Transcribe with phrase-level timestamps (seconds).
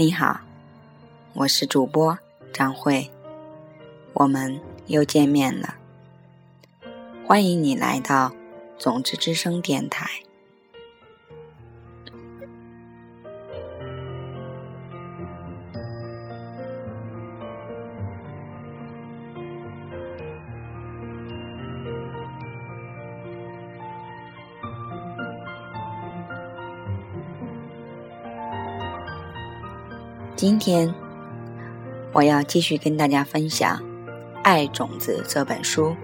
[0.00, 0.38] 你好，
[1.32, 2.16] 我是主播
[2.52, 3.10] 张慧，
[4.12, 5.74] 我们又见面了。
[7.26, 8.32] 欢迎你来到
[8.78, 10.08] 种子之声电台。
[30.48, 30.94] 今天
[32.10, 33.76] 我要继续跟大家分享
[34.42, 35.94] 《爱种子》这本书。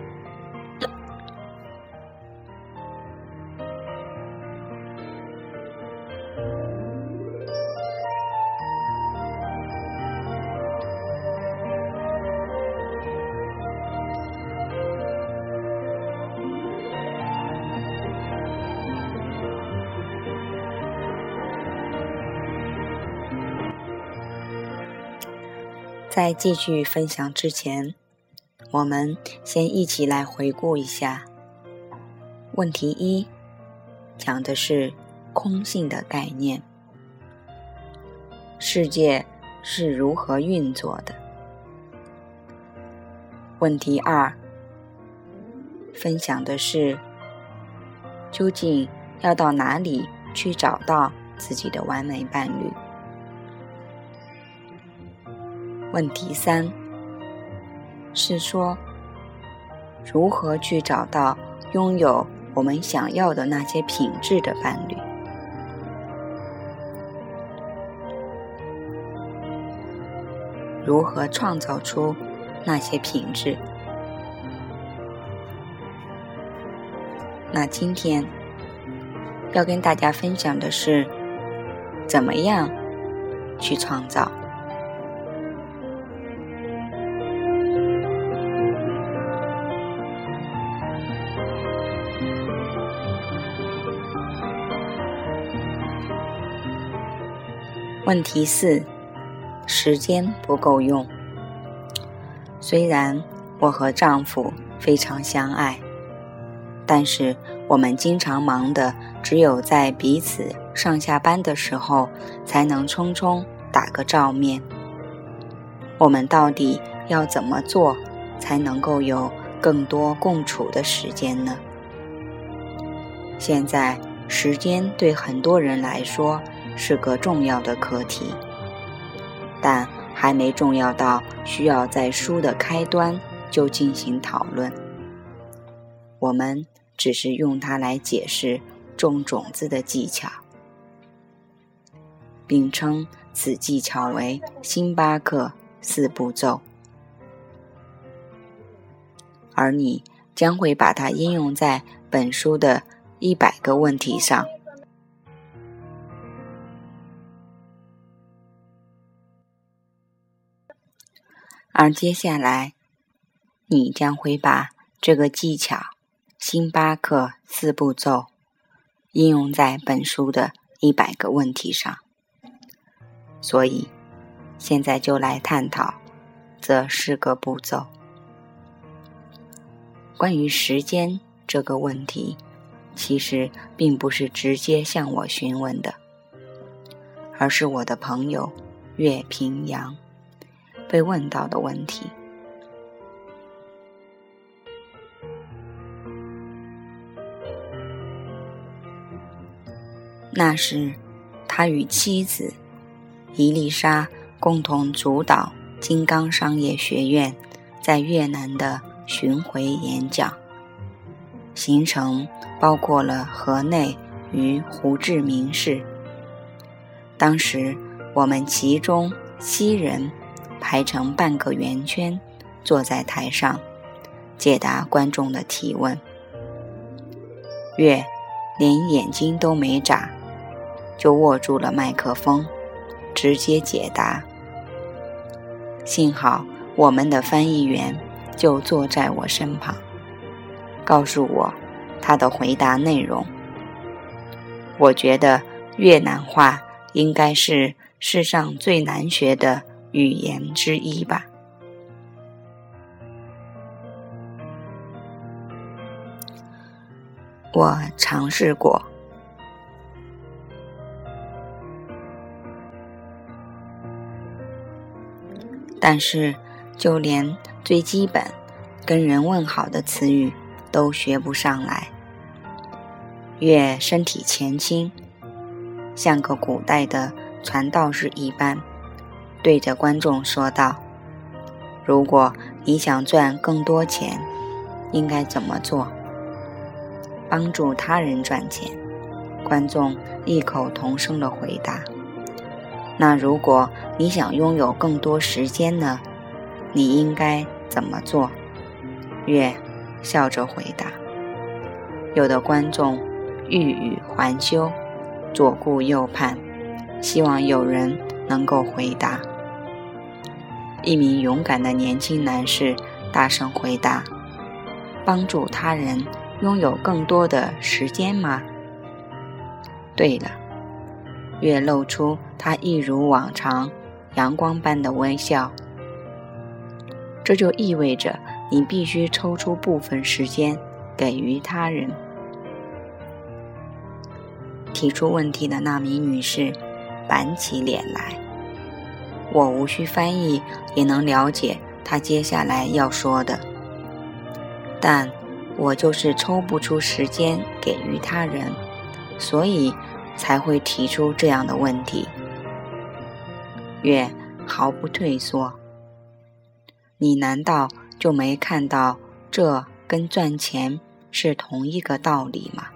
[26.14, 27.92] 在继续分享之前，
[28.70, 31.24] 我们先一起来回顾一下。
[32.52, 33.26] 问题一
[34.16, 34.92] 讲的是
[35.32, 36.62] 空性的概念，
[38.60, 39.26] 世界
[39.60, 41.12] 是如何运作的？
[43.58, 44.32] 问题二
[45.92, 46.96] 分享的是
[48.30, 48.88] 究竟
[49.20, 52.70] 要到哪里去找到自己的完美伴侣？
[55.94, 56.68] 问题三，
[58.14, 58.76] 是说
[60.12, 61.38] 如何去找到
[61.70, 64.96] 拥有我们想要的那些品质的伴侣？
[70.84, 72.12] 如何创造出
[72.64, 73.56] 那些品质？
[77.52, 78.26] 那今天
[79.52, 81.06] 要跟大家分享的是，
[82.08, 82.68] 怎么样
[83.60, 84.28] 去创造？
[98.06, 98.82] 问题四：
[99.66, 101.06] 时间不够用。
[102.60, 103.22] 虽然
[103.58, 105.78] 我和丈夫非常相爱，
[106.84, 107.34] 但是
[107.66, 112.06] 我们经常忙的只有在彼此上下班的时候
[112.44, 114.60] 才能匆匆打个照面。
[115.96, 116.78] 我们到底
[117.08, 117.96] 要怎么做
[118.38, 119.32] 才能够有
[119.62, 121.56] 更多共处的时间呢？
[123.38, 123.98] 现在，
[124.28, 126.38] 时间对很多人来说。
[126.76, 128.26] 是个重要的课题，
[129.60, 133.18] 但还没重要到需要在书的开端
[133.50, 134.72] 就进行讨论。
[136.18, 136.66] 我们
[136.96, 138.60] 只是用它来解释
[138.96, 140.28] 种种子的技巧，
[142.46, 146.60] 并称此技巧为星巴克四步骤，
[149.54, 150.02] 而你
[150.34, 152.82] 将会把它应用在本书的
[153.18, 154.46] 一百个问题上。
[161.76, 162.72] 而接下来，
[163.66, 164.70] 你将会把
[165.00, 165.76] 这个技巧——
[166.38, 168.26] 星巴克四步骤——
[169.10, 171.98] 应用在本书的一百个问题上。
[173.40, 173.88] 所以，
[174.56, 175.92] 现在就来探讨
[176.60, 177.84] 这四个步骤。
[180.16, 182.36] 关于时间这个问题，
[182.94, 185.92] 其实并不是直接向我询问的，
[187.36, 188.50] 而是我的朋友
[188.94, 189.96] 岳平阳。
[190.88, 192.06] 被问到的问题，
[200.32, 200.92] 那是
[201.48, 202.52] 他与妻子
[203.34, 204.08] 伊丽莎
[204.38, 207.34] 共同主导金刚商业学院
[207.82, 210.32] 在越南的巡回演讲，
[211.54, 212.26] 行程
[212.60, 213.96] 包括了河内
[214.32, 215.80] 与胡志明市。
[217.18, 217.76] 当时
[218.12, 220.10] 我们其中七人。
[220.66, 222.18] 排成半个圆圈，
[222.64, 223.60] 坐在台上
[224.38, 226.00] 解答观众的提问。
[227.76, 228.02] 月
[228.58, 230.08] 连眼睛都没眨，
[230.96, 232.46] 就握住了麦克风，
[233.14, 234.24] 直接解答。
[235.84, 236.46] 幸好
[236.76, 237.94] 我们的翻译员
[238.34, 239.76] 就坐在我身旁，
[240.82, 241.52] 告诉我
[242.00, 243.22] 他的回答内容。
[244.78, 245.42] 我觉得
[245.76, 246.62] 越南话
[246.94, 249.62] 应该是世上最难学的。
[249.94, 251.24] 语言之一吧。
[257.52, 258.84] 我尝试过，
[265.80, 266.34] 但是
[266.76, 268.24] 就连最基本
[268.84, 270.32] 跟人问好的词语
[270.72, 271.86] 都学不上来。
[273.38, 274.90] 月身体前倾，
[275.94, 277.12] 像个古代的
[277.44, 278.60] 传道士一般，
[279.44, 280.74] 对着观众说道
[281.84, 282.32] ：“如果
[282.64, 284.18] 你想赚更多钱，
[284.90, 285.86] 应该怎么做？
[287.28, 288.70] 帮助他人赚钱。”
[289.44, 289.94] 观众
[290.24, 291.80] 异口同声的回答
[292.96, 293.68] ：“那如果
[293.98, 296.00] 你想拥有更多时间呢？
[296.72, 298.30] 你应该怎么做？”
[299.26, 299.54] 月
[300.02, 300.86] 笑着回答。
[302.14, 302.98] 有的观众。
[303.46, 304.72] 欲语还休，
[305.34, 306.38] 左顾右盼，
[307.02, 307.94] 希望有人
[308.26, 309.20] 能够回答。
[310.84, 312.74] 一名勇敢的年轻男士
[313.12, 314.04] 大声回答
[315.04, 316.04] ：“帮助他人，
[316.40, 318.42] 拥有更多的时间吗？”
[319.96, 320.30] 对了，
[321.40, 323.70] 月露出他一如往常
[324.14, 325.50] 阳光般的微笑。
[327.22, 328.18] 这就意味着
[328.50, 330.58] 你必须抽出部分时间
[330.96, 331.90] 给予他人。
[334.74, 336.52] 提出问题的那名女士
[337.08, 338.18] 板起脸来，
[339.34, 340.40] 我无需翻译
[340.76, 343.38] 也能了解他接下来要说的，
[344.80, 345.10] 但
[345.56, 348.52] 我就是抽不出时间给予他人，
[349.18, 349.74] 所以
[350.16, 352.06] 才会提出这样的问题。
[353.82, 354.08] 月
[354.46, 355.52] 毫不退缩，
[356.98, 358.96] 你难道就没看到
[359.32, 362.68] 这跟赚钱是同一个道理吗？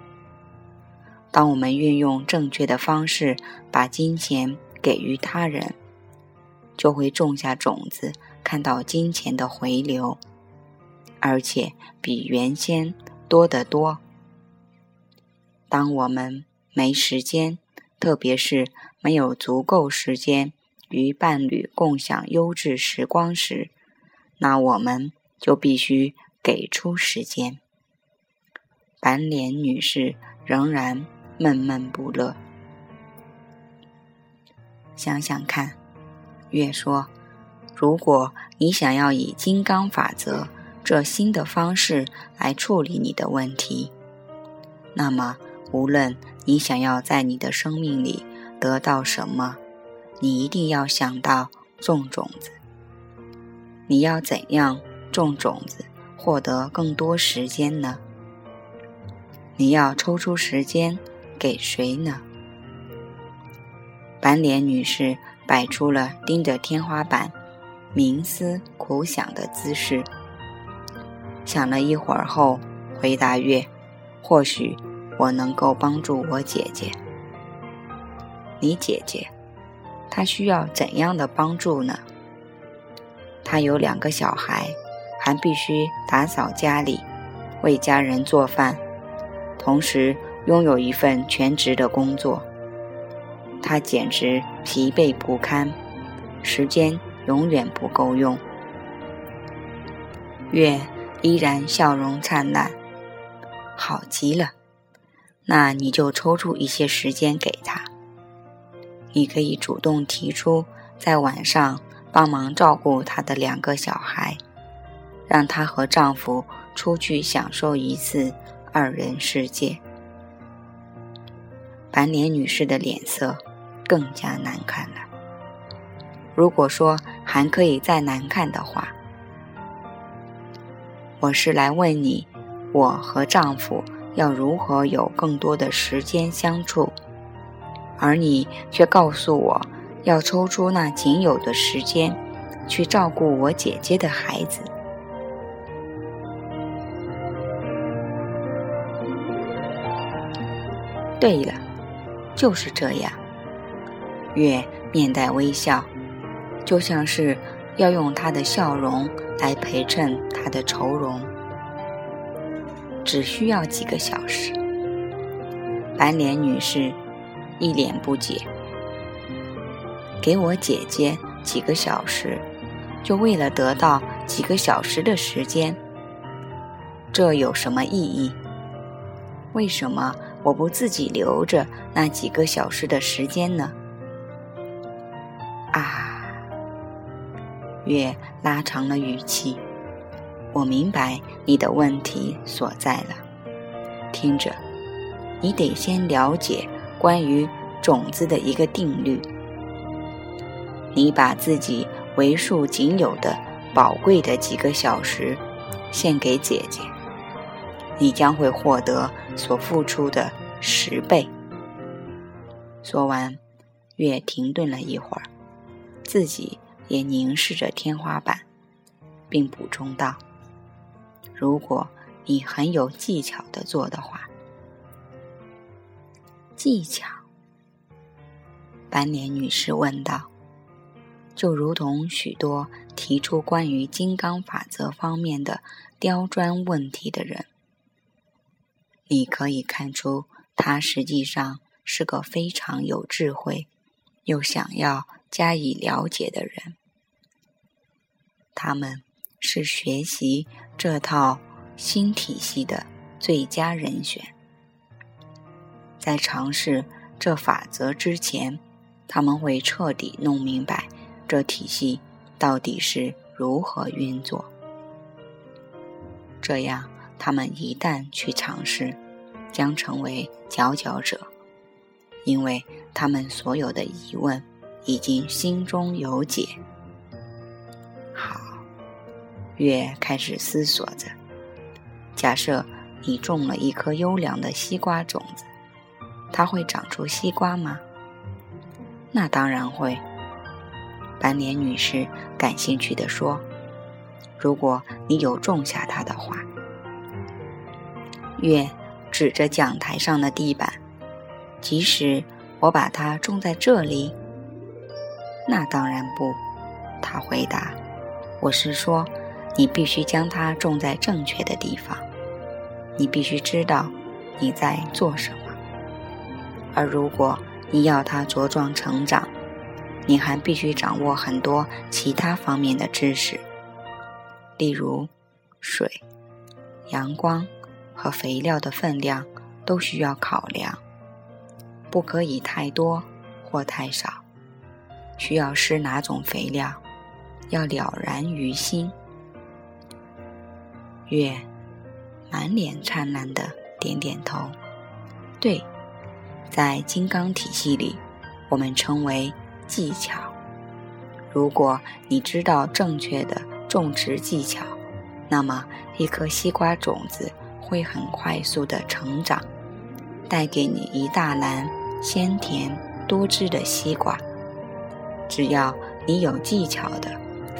[1.30, 3.36] 当我们运用正确的方式
[3.70, 5.74] 把金钱给予他人，
[6.78, 10.16] 就会种下种子，看到金钱的回流，
[11.20, 12.94] 而且比原先
[13.28, 13.98] 多得多。
[15.68, 17.58] 当我们没时间，
[18.00, 18.68] 特别是
[19.02, 20.54] 没有足够时间
[20.88, 23.68] 与伴侣共享优质时光时，
[24.38, 27.58] 那我们就必须给出时间。
[28.98, 30.14] 板脸女士
[30.46, 31.04] 仍然。
[31.40, 32.34] 闷闷不乐。
[34.96, 35.77] 想想看，
[36.50, 37.06] 月说
[37.74, 40.48] ：“如果你想要以金刚法则
[40.82, 42.06] 这新的方式
[42.38, 43.90] 来处理你的问题，
[44.94, 45.36] 那么
[45.72, 48.24] 无论你想要在你的生命里
[48.60, 49.56] 得到什么，
[50.20, 52.50] 你一定要想到种种子。
[53.86, 54.80] 你要怎样
[55.12, 55.84] 种种子，
[56.16, 57.98] 获得更多时间呢？
[59.56, 60.98] 你要抽出时间。”
[61.38, 62.20] 给谁呢？
[64.20, 65.16] 板脸女士
[65.48, 67.32] 摆出了盯着天花板、
[67.96, 70.04] 冥思苦想的姿势，
[71.46, 72.60] 想了一会儿后
[73.00, 73.66] 回答：“月，
[74.22, 74.76] 或许
[75.18, 76.92] 我能够帮助我姐姐。
[78.60, 79.26] 你姐姐，
[80.10, 81.98] 她需要怎样的帮助呢？
[83.42, 84.68] 她有两个小孩，
[85.18, 87.00] 还必须打扫家里，
[87.62, 88.76] 为家人做饭，
[89.58, 90.14] 同时。”
[90.46, 92.42] 拥有一份全职的工作，
[93.62, 95.72] 她简直疲惫不堪，
[96.42, 98.38] 时间永远不够用。
[100.50, 100.78] 月
[101.22, 102.70] 依然笑容灿烂，
[103.78, 104.50] 好极了。
[105.46, 107.82] 那你就抽出一些时间给他。
[109.14, 110.66] 你可以主动提出
[110.98, 111.80] 在晚上
[112.12, 114.36] 帮忙照顾他的两个小孩，
[115.26, 116.44] 让她和丈夫
[116.74, 118.34] 出去享受一次
[118.70, 119.78] 二人世界。
[121.90, 123.34] 板脸女士的脸色
[123.88, 124.96] 更加难看了。
[126.36, 128.88] 如果说还可以再难看的话，
[131.18, 132.26] 我是来问你，
[132.72, 133.82] 我和丈夫
[134.14, 136.92] 要如何有更多的时间相处，
[137.98, 139.60] 而你却告诉我
[140.04, 142.14] 要抽出那仅有的时间
[142.68, 144.60] 去照顾我姐姐的孩子。
[151.18, 151.54] 对了。
[152.36, 153.10] 就是这样，
[154.34, 155.84] 月面带微笑，
[156.64, 157.36] 就像是
[157.76, 159.08] 要用他的笑容
[159.40, 161.20] 来陪衬他的愁容。
[163.04, 164.52] 只需要几个小时。
[165.96, 166.92] 白脸女士
[167.58, 168.40] 一脸不解
[170.22, 172.38] ：“给我姐姐几个小时，
[173.02, 175.74] 就为了得到几个小时的时间，
[177.12, 178.32] 这有什么意义？
[179.54, 183.72] 为什么？”我不自己留着那几个小时的时间呢？
[187.88, 189.56] 月拉长了语气。
[190.52, 193.16] 我明白你的问题所在了。
[194.12, 194.54] 听着，
[195.40, 196.68] 你得先了解
[196.98, 197.48] 关于
[197.82, 199.20] 种子的一个定律。
[200.94, 203.36] 你把自己为数仅有的
[203.74, 205.36] 宝贵的几个小时，
[205.92, 206.80] 献给姐姐，
[207.98, 210.30] 你将会获得所付出的
[210.60, 211.28] 十倍。
[212.82, 213.38] 说完，
[213.96, 215.22] 月停顿了一会儿，
[216.02, 218.40] 自己也凝视着天花板，
[219.28, 220.18] 并补充道
[221.34, 221.88] ：“如果
[222.26, 224.28] 你很有技巧的做的话，
[226.56, 227.06] 技巧。”
[228.90, 230.30] 斑脸女士问道。
[231.34, 235.62] 就如同许多提出关于金刚法则方面的
[236.00, 237.46] 刁钻问题的人，
[239.06, 240.24] 你可以看出
[240.56, 243.68] 他实际上是个非常有智慧
[244.24, 246.74] 又想要加以了解的人。
[248.60, 249.00] 他们
[249.38, 250.44] 是学习
[250.76, 251.38] 这套
[251.76, 252.84] 新体系的
[253.20, 254.34] 最佳人选。
[255.96, 256.84] 在尝试
[257.20, 258.58] 这法则之前，
[259.06, 260.88] 他们会彻底弄明白。
[261.28, 262.00] 这体系
[262.36, 264.44] 到底是如何运作？
[266.42, 268.92] 这样，他们一旦去尝试，
[269.52, 271.28] 将成为佼佼者，
[272.24, 274.42] 因为他们所有的疑问
[274.84, 276.44] 已经心中有解。
[279.58, 281.06] 月开始思索着：
[282.16, 282.64] 假设
[283.02, 285.44] 你种了一颗优良的西瓜种子，
[286.32, 287.78] 它会长出西瓜吗？
[289.12, 289.98] 那当然会。
[291.20, 292.06] 斑脸女士
[292.38, 293.40] 感兴趣地说
[294.38, 296.36] ：“如果你有种下它的话。”
[298.40, 298.68] 月
[299.10, 300.72] 指着讲台上的地板，
[301.60, 302.22] 即使
[302.60, 304.14] 我把它种在这里，
[305.48, 306.32] 那当然不。
[307.00, 307.72] 他回答
[308.40, 309.04] ：“我是说，
[309.56, 311.96] 你必须将它种在正确的地方。
[312.96, 313.90] 你必须知道
[314.38, 315.38] 你在做什么。
[316.74, 317.38] 而如果
[317.70, 319.28] 你要它茁壮成长，”
[320.06, 323.38] 你还必须掌握很多其他方面的知识，
[324.56, 325.06] 例如
[325.60, 326.00] 水、
[326.88, 327.46] 阳光
[327.94, 329.26] 和肥料的分量
[329.66, 330.78] 都需要考量，
[331.90, 333.02] 不可以太多
[333.44, 334.08] 或太少。
[335.18, 336.72] 需要施哪种肥料，
[337.50, 338.90] 要了然于心。
[341.08, 341.34] 月
[342.30, 343.50] 满脸灿烂的
[343.80, 344.38] 点点头，
[345.40, 345.62] 对，
[346.50, 347.96] 在金刚体系里，
[348.48, 349.32] 我们称为。
[349.68, 350.18] 技巧。
[351.30, 353.38] 如果你知道正确的
[353.68, 354.64] 种植技巧，
[355.28, 355.62] 那么
[355.98, 359.38] 一颗西瓜种子会很快速的成长，
[360.26, 361.68] 带给你一大篮
[362.02, 362.74] 鲜甜
[363.06, 364.18] 多汁的西瓜。
[365.28, 367.10] 只要你有技巧的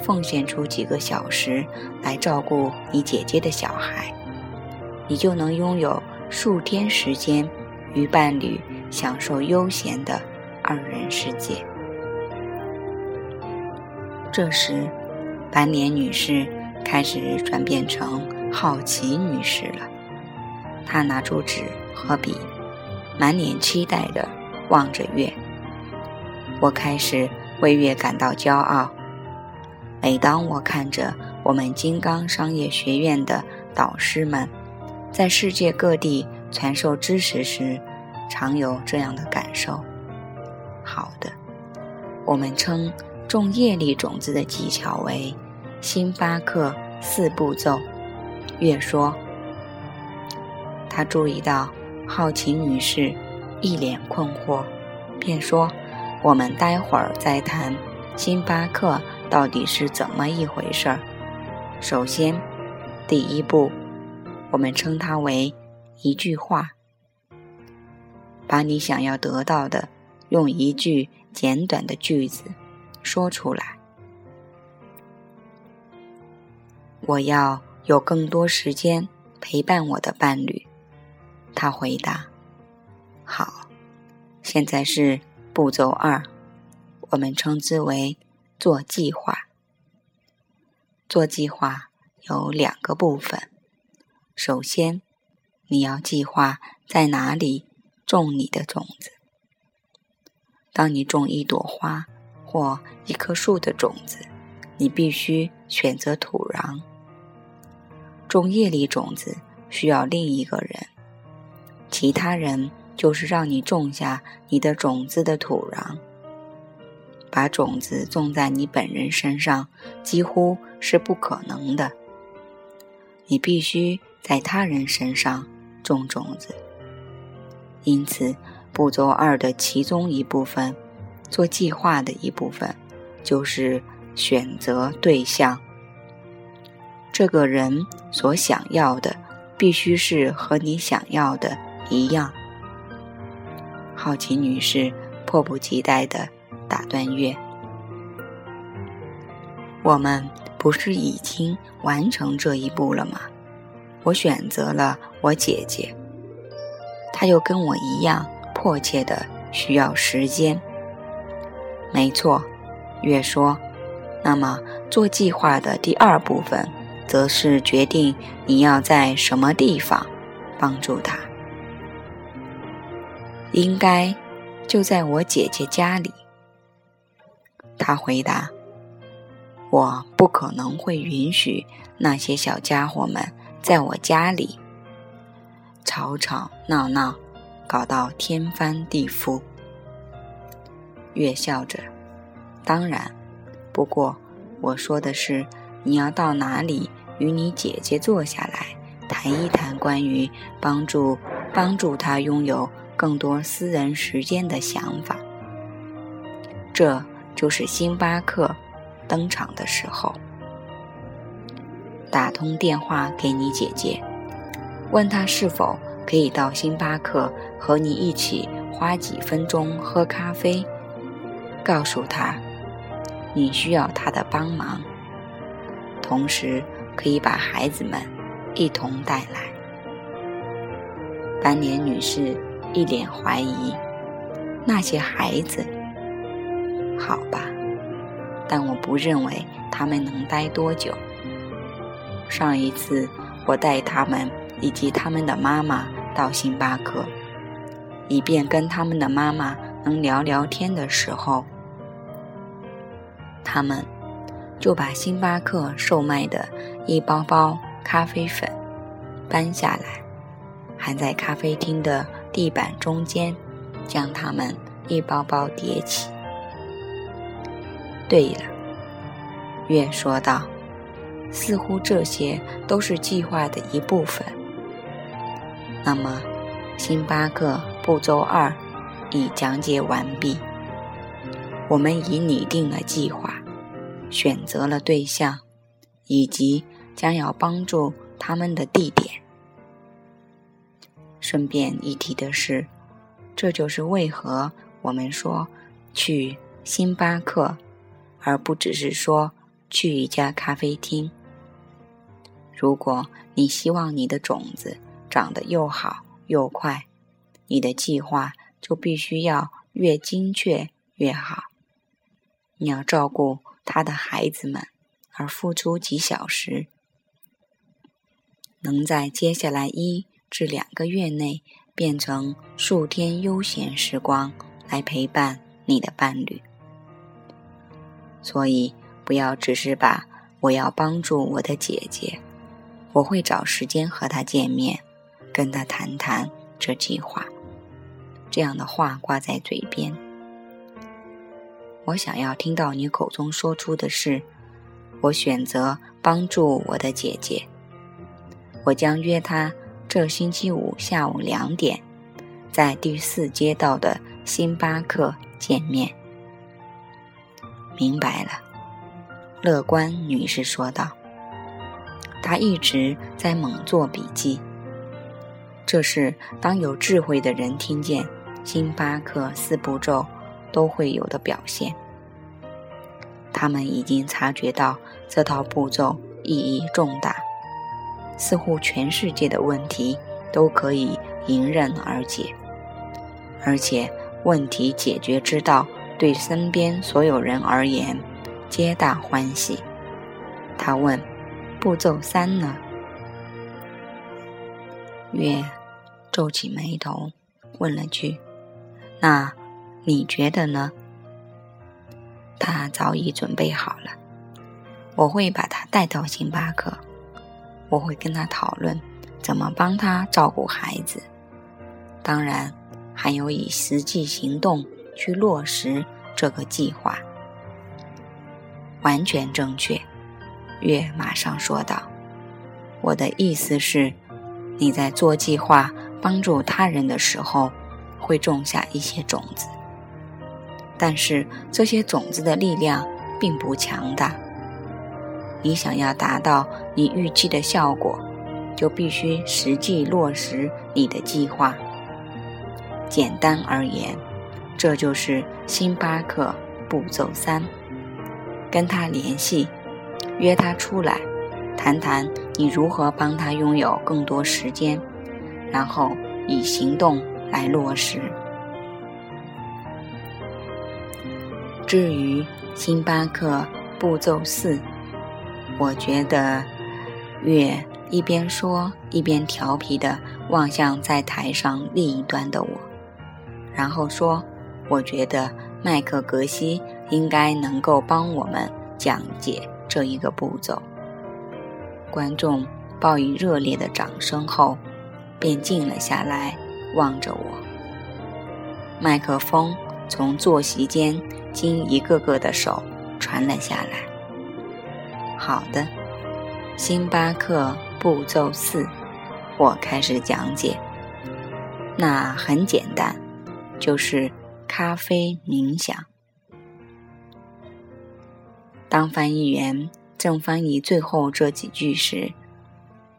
[0.03, 1.65] 奉献出几个小时
[2.01, 4.13] 来照顾你姐姐的小孩，
[5.07, 7.47] 你就能拥有数天时间
[7.93, 10.21] 与伴侣享受悠闲的
[10.63, 11.65] 二人世界。
[14.31, 14.87] 这时，
[15.51, 16.47] 斑脸女士
[16.85, 19.87] 开始转变成好奇女士了。
[20.85, 21.63] 她拿出纸
[21.93, 22.35] 和笔，
[23.19, 24.27] 满脸期待地
[24.69, 25.31] 望着月。
[26.61, 27.29] 我开始
[27.61, 28.89] 为月感到骄傲。
[30.01, 31.13] 每当我看着
[31.43, 34.47] 我们金刚商业学院的导师们
[35.11, 37.79] 在世界各地传授知识时，
[38.29, 39.79] 常有这样的感受。
[40.83, 41.29] 好的，
[42.25, 42.91] 我们称。
[43.27, 45.31] 种业力种子的技巧为
[45.81, 47.79] 星巴克四步骤。
[48.57, 49.13] 月说，
[50.89, 51.69] 他注意到
[52.07, 53.13] 好奇女士
[53.61, 54.63] 一脸困惑，
[55.19, 55.71] 便说
[56.23, 57.71] ：“我们待会儿再谈
[58.15, 58.99] 星巴克
[59.29, 60.99] 到底是怎么一回事儿。
[61.79, 62.39] 首先，
[63.07, 63.71] 第一步，
[64.51, 65.53] 我们称它为
[66.01, 66.71] 一句话，
[68.47, 69.87] 把你想要得到的
[70.29, 72.43] 用一句简短的句子。”
[73.01, 73.77] 说出来。
[77.05, 79.07] 我要有更多时间
[79.39, 80.67] 陪伴我的伴侣。
[81.55, 82.25] 他回答
[83.23, 83.69] ：“好，
[84.43, 85.19] 现在是
[85.53, 86.21] 步骤二，
[87.09, 88.17] 我们称之为
[88.59, 89.47] 做计划。
[91.07, 91.89] 做计划
[92.23, 93.49] 有两个部分。
[94.35, 95.01] 首先，
[95.67, 97.65] 你要计划在哪里
[98.05, 99.11] 种你的种子。
[100.73, 102.05] 当你种一朵花。”
[102.51, 104.25] 或一棵树的种子，
[104.79, 106.81] 你必须选择土壤。
[108.27, 109.37] 种叶里种子
[109.69, 110.87] 需要另一个人，
[111.91, 115.99] 其他人就是让你种下你的种子的土壤。
[117.31, 119.67] 把种子种在你本人身上
[120.03, 121.91] 几乎是不可能的，
[123.27, 125.45] 你必须在他人身上
[125.83, 126.55] 种种子。
[127.83, 128.35] 因此，
[128.73, 130.75] 步骤二的其中一部分。
[131.29, 132.75] 做计划的一部分，
[133.23, 133.79] 就是
[134.15, 135.59] 选择对象。
[137.13, 139.15] 这个人所想要的，
[139.55, 141.55] 必须是和你想要的
[141.91, 142.33] 一样。
[143.95, 144.91] 好奇女士
[145.27, 146.27] 迫不及待地
[146.69, 147.35] 打断月
[149.83, 153.19] ：“我们不是已经完成这一步了吗？
[154.03, 155.93] 我选择了我姐姐，
[157.11, 160.61] 她又跟我一样迫切的需要时间。”
[161.91, 162.41] 没错，
[163.01, 163.57] 月说
[164.23, 164.59] ：“那么
[164.89, 166.65] 做计划的第二部分。”
[167.09, 168.13] 则是决定
[168.45, 170.05] 你要在什么地方
[170.59, 171.17] 帮助他，
[173.51, 174.13] 应该
[174.67, 176.13] 就在我姐姐家里。
[177.79, 178.47] 他回答
[179.71, 181.65] ：“我不可能会允许
[181.97, 183.25] 那些小家伙们
[183.61, 184.59] 在我家里
[185.83, 187.15] 吵吵闹闹，
[187.65, 189.41] 搞到天翻地覆。”
[191.15, 191.79] 月笑着
[192.63, 193.09] ：“当然，
[193.73, 194.15] 不过
[194.61, 195.47] 我说的是
[195.83, 196.87] 你要到哪里。”
[197.19, 198.65] 与你姐姐坐下来
[199.09, 200.29] 谈一谈关于
[200.61, 201.17] 帮助
[201.53, 205.17] 帮助她拥有更多私人时间的想法。
[206.73, 207.03] 这
[207.35, 208.55] 就是星巴克
[209.07, 210.13] 登场的时候。
[212.11, 214.03] 打通电话给你姐姐，
[214.91, 220.65] 问她是否可以到星巴克和你一起花几分钟喝咖啡。
[221.63, 222.35] 告诉她，
[223.33, 224.81] 你需要她的帮忙，
[226.01, 226.63] 同时。
[226.95, 227.97] 可以把孩子们
[228.55, 229.47] 一同带来。
[231.41, 232.35] 斑脸女士
[232.73, 233.73] 一脸怀疑
[234.67, 235.65] ：“那些孩子，
[236.99, 237.41] 好吧，
[238.47, 240.93] 但我不认为他们能待多久。
[242.27, 243.07] 上一次
[243.45, 244.29] 我带他们
[244.61, 247.05] 以及他们的妈妈到星巴克，
[248.07, 251.45] 以便跟他们的妈妈能聊聊天的时候，
[253.43, 253.83] 他们。”
[254.59, 256.45] 就把星巴克售卖的
[256.85, 258.45] 一包包咖啡粉
[259.29, 260.03] 搬下来，
[260.77, 263.33] 还在咖啡厅的地板中间
[263.87, 264.53] 将它们
[264.89, 266.09] 一包包叠起。
[268.09, 268.41] 对了，
[269.67, 270.41] 月说道，
[271.31, 274.25] 似乎这些都是计划的一部分。
[275.85, 276.19] 那么，
[276.77, 278.53] 星巴克步骤二
[279.11, 280.37] 已讲解完毕，
[281.69, 283.35] 我们已拟定了计划。
[284.09, 285.37] 选择了对象，
[286.07, 286.63] 以及
[286.95, 289.07] 将要帮助他们的地点。
[291.19, 292.65] 顺便一提的是，
[293.35, 295.47] 这就是为何我们说
[295.93, 297.55] 去星巴克，
[298.21, 299.31] 而不只是说
[299.69, 301.11] 去一家咖啡厅。
[302.55, 304.77] 如果你希望你的种子
[305.09, 306.85] 长得又好又快，
[307.47, 311.43] 你的计划就必须要越精确越好。
[312.57, 313.39] 你要照顾。
[313.71, 314.65] 他的孩子们，
[315.13, 316.65] 而付出几小时，
[318.61, 321.43] 能在接下来一至两个月内
[321.75, 324.33] 变成数天悠闲时光
[324.67, 326.41] 来陪伴你的伴侣。
[328.21, 328.73] 所以，
[329.05, 330.05] 不要只是把
[330.41, 332.19] “我要帮助我的姐姐，
[332.93, 334.79] 我会找时间和她见面，
[335.33, 337.25] 跟她谈谈这计划”
[338.29, 339.95] 这样的话挂在嘴边。
[341.85, 344.21] 我想要听到你口中说出的是
[345.01, 347.41] ：“我选择帮助我的姐姐。
[348.63, 349.51] 我将约她
[349.87, 351.81] 这星期五下午两点，
[352.51, 355.89] 在第四街道的星巴克见面。”
[357.79, 358.29] 明白了，
[359.41, 360.89] 乐观女士说道。
[362.21, 364.39] 她一直在猛做笔记。
[365.65, 368.05] 这是当有智慧的人听见
[368.43, 370.05] 星巴克四步骤。
[370.51, 371.71] 都会有的表现。
[373.31, 374.75] 他们已经察觉到
[375.07, 377.15] 这套步骤意义重大，
[378.17, 379.95] 似乎全世界的问题
[380.33, 382.33] 都可以迎刃而解，
[383.45, 383.87] 而且
[384.23, 385.67] 问题解决之道
[385.99, 387.95] 对身边所有人而言
[388.49, 389.59] 皆大欢喜。
[390.57, 390.99] 他问
[391.61, 392.55] ：“步骤三呢？”
[395.11, 395.43] 月
[396.11, 397.11] 皱起眉头，
[397.59, 398.17] 问了句
[398.99, 399.31] ：“那？”
[399.85, 400.71] 你觉得呢？
[402.37, 403.91] 他早已准备好了，
[404.95, 406.71] 我会把他带到星巴克，
[407.69, 408.79] 我会跟他讨论
[409.21, 411.01] 怎么帮他照顾孩子，
[412.03, 412.53] 当然
[412.93, 414.63] 还有以实际行动
[414.99, 416.99] 去落实这个计划。
[418.81, 419.79] 完全正确，
[420.59, 421.81] 月马上说道
[422.83, 423.93] ：“我的意思是，
[424.57, 427.49] 你在做计划帮助他人的时候，
[427.97, 429.47] 会种下一些种子。”
[430.77, 432.85] 但是这些种子的力量
[433.21, 434.13] 并不强大。
[435.41, 437.97] 你想要达到你预期的效果，
[438.53, 441.55] 就必须实际落实你的计划。
[442.89, 443.95] 简单而言，
[444.59, 446.35] 这就是星巴克
[446.67, 447.41] 步骤三：
[448.51, 449.47] 跟他联系，
[450.19, 450.99] 约他出来，
[451.55, 454.77] 谈谈你如何帮他拥有更多时间，
[455.49, 455.95] 然后
[456.27, 458.01] 以行动来落实。
[461.65, 463.47] 至于星巴克
[463.79, 464.59] 步骤四，
[465.57, 466.43] 我觉得
[467.23, 472.49] 月一边说一边调皮地望向在台上另一端的我，
[473.55, 474.21] 然后说
[474.69, 475.29] ：“我觉得
[475.61, 480.61] 麦克格西应该能够帮我们讲解这一个步骤。”
[481.91, 482.45] 观众
[482.79, 484.57] 报以热烈的掌声后，
[485.19, 486.37] 便静了下来，
[486.75, 487.25] 望着我。
[488.79, 489.53] 麦克风
[489.89, 491.01] 从坐席间。
[491.31, 492.61] 经一个个的手
[492.99, 493.87] 传了下来。
[495.15, 495.65] 好的，
[496.57, 498.67] 星巴克步骤四，
[499.37, 500.57] 我开始讲解。
[501.77, 502.95] 那很简单，
[503.59, 504.11] 就是
[504.49, 505.85] 咖啡冥想。
[508.67, 512.11] 当翻译员正翻译最后这几句时，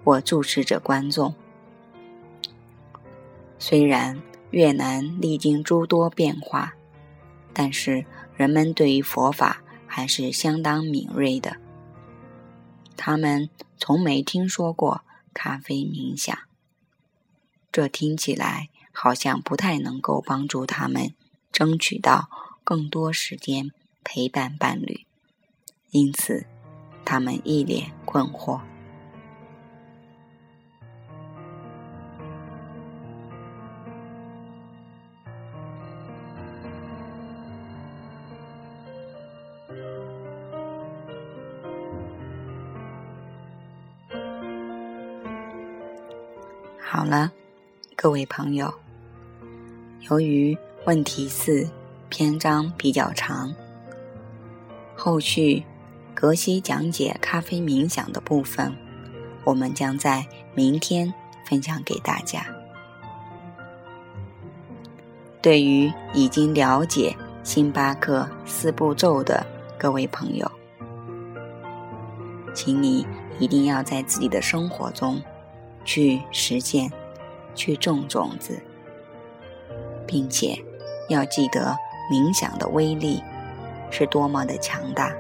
[0.05, 1.35] 我注视着观众。
[3.59, 6.73] 虽然越南历经诸多变化。
[7.53, 11.57] 但是人们对于佛法还是相当敏锐的。
[12.97, 15.03] 他们从没听说过
[15.35, 16.39] 咖啡冥想，
[17.73, 21.13] 这听起来好像不太能够帮助他们
[21.53, 22.29] 争取到
[22.65, 23.71] 更多时间
[24.05, 25.05] 陪伴伴侣，
[25.91, 26.47] 因此
[27.05, 28.61] 他们一脸困惑。
[46.83, 47.33] 好了，
[47.97, 48.75] 各位朋友，
[50.11, 51.69] 由于问题四
[52.09, 53.55] 篇章比较长，
[54.97, 55.63] 后续
[56.15, 58.75] 格西讲解咖啡冥想的部分，
[59.45, 61.13] 我们将在明天
[61.45, 62.47] 分享给大家。
[65.43, 69.47] 对于已经了解星巴克四步骤的
[69.79, 70.51] 各位朋友，
[72.55, 73.07] 请你
[73.39, 75.21] 一定要在自己的生活中。
[75.83, 76.91] 去实践，
[77.55, 78.61] 去种种子，
[80.07, 80.63] 并且
[81.11, 81.77] 要记得
[82.11, 83.23] 冥想的威力
[83.91, 85.13] 是多么的强大。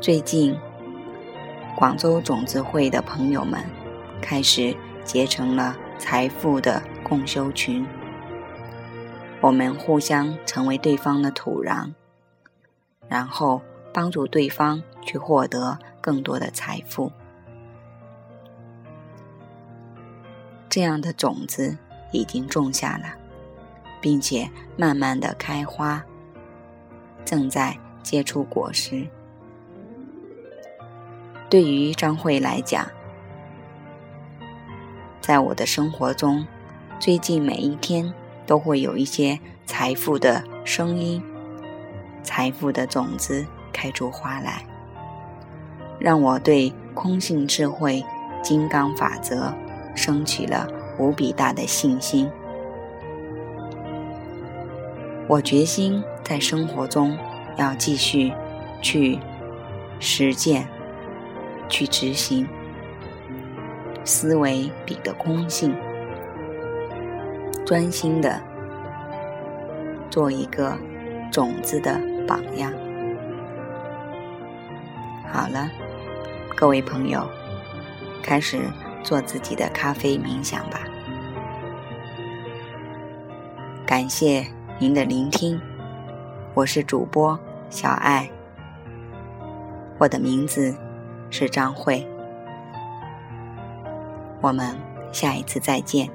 [0.00, 0.56] 最近，
[1.74, 3.60] 广州种子会的朋友们
[4.22, 7.84] 开始结成了财富的共修群，
[9.40, 11.94] 我们互相成为对方的土壤，
[13.08, 13.60] 然后
[13.92, 15.78] 帮助对方去获得。
[16.02, 17.12] 更多的财富，
[20.66, 21.76] 这样的种子
[22.12, 23.14] 已经种下了，
[24.00, 26.04] 并且慢慢的开花，
[27.24, 29.06] 正在结出果实。
[31.48, 32.86] 对于张慧来讲，
[35.20, 36.46] 在我的生活中，
[36.98, 38.12] 最近每一天
[38.46, 41.22] 都会有一些财富的声音，
[42.22, 44.64] 财富的种子开出花来。
[45.98, 48.02] 让我对空性智慧、
[48.42, 49.52] 金刚法则
[49.94, 50.66] 升起了
[51.00, 52.30] 无比大的信心。
[55.26, 57.16] 我决心在生活中
[57.56, 58.30] 要继续
[58.82, 59.18] 去
[59.98, 60.68] 实践、
[61.70, 62.46] 去执行
[64.04, 65.74] 思维比的空性，
[67.64, 68.38] 专心的
[70.10, 70.76] 做一个
[71.32, 72.70] 种子的榜样。
[75.32, 75.70] 好了。
[76.56, 77.26] 各位朋友，
[78.22, 78.60] 开始
[79.02, 80.80] 做自己的咖啡冥想吧。
[83.90, 84.46] 感谢
[84.78, 85.60] 您的聆听，
[86.54, 87.36] 我是主播
[87.70, 88.30] 小爱，
[89.98, 90.72] 我的名字
[91.28, 92.06] 是张慧，
[94.40, 94.76] 我们
[95.10, 96.08] 下一次再见。